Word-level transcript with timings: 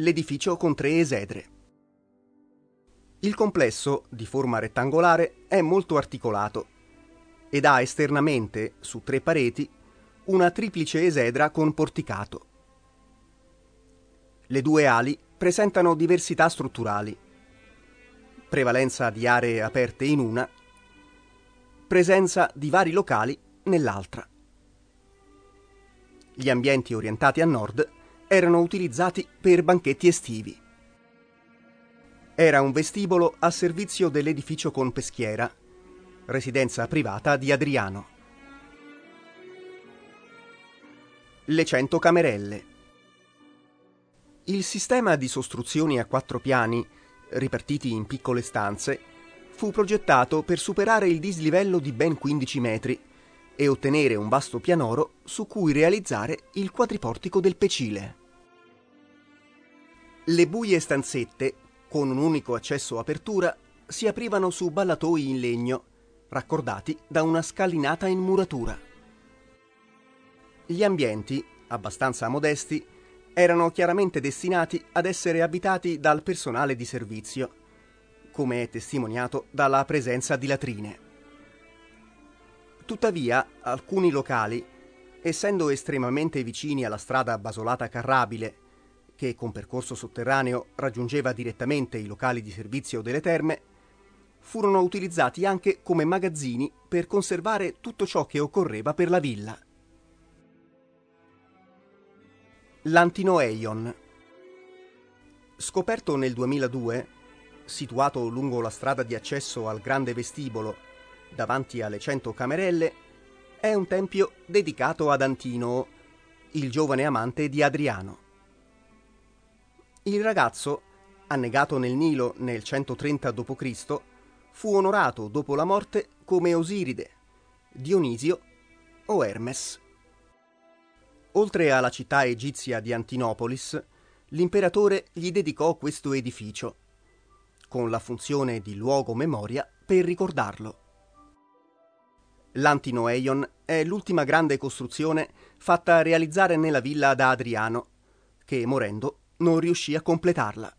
l'edificio 0.00 0.56
con 0.56 0.76
tre 0.76 0.98
esedre. 1.00 1.46
Il 3.20 3.34
complesso, 3.34 4.04
di 4.08 4.26
forma 4.26 4.60
rettangolare, 4.60 5.44
è 5.48 5.60
molto 5.60 5.96
articolato 5.96 6.66
ed 7.50 7.64
ha 7.64 7.80
esternamente, 7.80 8.74
su 8.78 9.02
tre 9.02 9.20
pareti, 9.20 9.68
una 10.26 10.52
triplice 10.52 11.04
esedra 11.04 11.50
con 11.50 11.74
porticato. 11.74 12.46
Le 14.46 14.62
due 14.62 14.86
ali 14.86 15.18
presentano 15.36 15.96
diversità 15.96 16.48
strutturali. 16.48 17.18
Prevalenza 18.48 19.10
di 19.10 19.26
aree 19.26 19.62
aperte 19.62 20.04
in 20.04 20.20
una, 20.20 20.48
presenza 21.88 22.48
di 22.54 22.70
vari 22.70 22.92
locali 22.92 23.36
nell'altra. 23.64 24.26
Gli 26.34 26.48
ambienti 26.48 26.94
orientati 26.94 27.40
a 27.40 27.46
nord 27.46 27.96
erano 28.28 28.60
utilizzati 28.60 29.26
per 29.40 29.62
banchetti 29.62 30.06
estivi. 30.06 30.56
Era 32.34 32.60
un 32.60 32.70
vestibolo 32.70 33.34
a 33.38 33.50
servizio 33.50 34.10
dell'edificio 34.10 34.70
con 34.70 34.92
peschiera, 34.92 35.50
residenza 36.26 36.86
privata 36.86 37.36
di 37.36 37.50
Adriano. 37.50 38.06
Le 41.46 41.64
cento 41.64 41.98
camerelle. 41.98 42.64
Il 44.44 44.62
sistema 44.62 45.16
di 45.16 45.26
sostruzioni 45.26 45.98
a 45.98 46.04
quattro 46.04 46.38
piani, 46.38 46.86
ripartiti 47.30 47.90
in 47.90 48.06
piccole 48.06 48.42
stanze, 48.42 49.00
fu 49.50 49.70
progettato 49.70 50.42
per 50.42 50.58
superare 50.58 51.08
il 51.08 51.18
dislivello 51.18 51.78
di 51.78 51.92
ben 51.92 52.16
15 52.16 52.60
metri 52.60 53.00
e 53.56 53.66
ottenere 53.66 54.14
un 54.14 54.28
vasto 54.28 54.60
pianoro 54.60 55.14
su 55.24 55.48
cui 55.48 55.72
realizzare 55.72 56.38
il 56.52 56.70
quadriportico 56.70 57.40
del 57.40 57.56
Pecile. 57.56 58.17
Le 60.30 60.46
buie 60.46 60.78
stanzette, 60.78 61.54
con 61.88 62.10
un 62.10 62.18
unico 62.18 62.54
accesso 62.54 62.98
apertura, 62.98 63.56
si 63.86 64.06
aprivano 64.06 64.50
su 64.50 64.68
ballatoi 64.68 65.30
in 65.30 65.40
legno, 65.40 65.84
raccordati 66.28 66.94
da 67.08 67.22
una 67.22 67.40
scalinata 67.40 68.06
in 68.08 68.18
muratura. 68.18 68.78
Gli 70.66 70.84
ambienti, 70.84 71.42
abbastanza 71.68 72.28
modesti, 72.28 72.86
erano 73.32 73.70
chiaramente 73.70 74.20
destinati 74.20 74.84
ad 74.92 75.06
essere 75.06 75.40
abitati 75.40 75.98
dal 75.98 76.22
personale 76.22 76.76
di 76.76 76.84
servizio, 76.84 77.54
come 78.30 78.64
è 78.64 78.68
testimoniato 78.68 79.46
dalla 79.50 79.82
presenza 79.86 80.36
di 80.36 80.46
latrine. 80.46 80.98
Tuttavia, 82.84 83.48
alcuni 83.62 84.10
locali, 84.10 84.62
essendo 85.22 85.70
estremamente 85.70 86.44
vicini 86.44 86.84
alla 86.84 86.98
strada 86.98 87.38
basolata 87.38 87.88
carrabile, 87.88 88.66
che 89.18 89.34
con 89.34 89.50
percorso 89.50 89.96
sotterraneo 89.96 90.66
raggiungeva 90.76 91.32
direttamente 91.32 91.98
i 91.98 92.06
locali 92.06 92.40
di 92.40 92.52
servizio 92.52 93.02
delle 93.02 93.20
terme, 93.20 93.60
furono 94.38 94.80
utilizzati 94.80 95.44
anche 95.44 95.80
come 95.82 96.04
magazzini 96.04 96.72
per 96.86 97.08
conservare 97.08 97.80
tutto 97.80 98.06
ciò 98.06 98.26
che 98.26 98.38
occorreva 98.38 98.94
per 98.94 99.10
la 99.10 99.18
villa. 99.18 99.58
L'Antinoeion 102.82 103.94
Scoperto 105.56 106.14
nel 106.14 106.32
2002, 106.32 107.08
situato 107.64 108.28
lungo 108.28 108.60
la 108.60 108.70
strada 108.70 109.02
di 109.02 109.16
accesso 109.16 109.66
al 109.66 109.80
grande 109.80 110.14
vestibolo 110.14 110.76
davanti 111.34 111.82
alle 111.82 111.98
cento 111.98 112.32
camerelle, 112.32 112.92
è 113.58 113.74
un 113.74 113.88
tempio 113.88 114.30
dedicato 114.46 115.10
ad 115.10 115.22
Antinoo, 115.22 115.88
il 116.52 116.70
giovane 116.70 117.04
amante 117.04 117.48
di 117.48 117.64
Adriano. 117.64 118.26
Il 120.08 120.22
ragazzo, 120.22 120.80
annegato 121.26 121.76
nel 121.76 121.92
Nilo 121.92 122.32
nel 122.38 122.62
130 122.62 123.30
d.C., 123.30 124.00
fu 124.52 124.74
onorato 124.74 125.28
dopo 125.28 125.54
la 125.54 125.64
morte 125.64 126.08
come 126.24 126.54
Osiride, 126.54 127.10
Dionisio 127.70 128.40
o 129.04 129.22
Hermes. 129.22 129.78
Oltre 131.32 131.72
alla 131.72 131.90
città 131.90 132.24
egizia 132.24 132.80
di 132.80 132.94
Antinopolis, 132.94 133.84
l'imperatore 134.28 135.08
gli 135.12 135.30
dedicò 135.30 135.76
questo 135.76 136.14
edificio, 136.14 136.76
con 137.68 137.90
la 137.90 137.98
funzione 137.98 138.60
di 138.60 138.76
luogo 138.76 139.14
memoria 139.14 139.68
per 139.84 140.06
ricordarlo. 140.06 140.78
L'Antinoeion 142.52 143.46
è 143.66 143.84
l'ultima 143.84 144.24
grande 144.24 144.56
costruzione 144.56 145.28
fatta 145.58 146.00
realizzare 146.00 146.56
nella 146.56 146.80
villa 146.80 147.14
da 147.14 147.28
Adriano, 147.28 147.88
che 148.46 148.64
morendo 148.64 149.18
non 149.38 149.58
riuscì 149.60 149.94
a 149.94 150.02
completarla. 150.02 150.72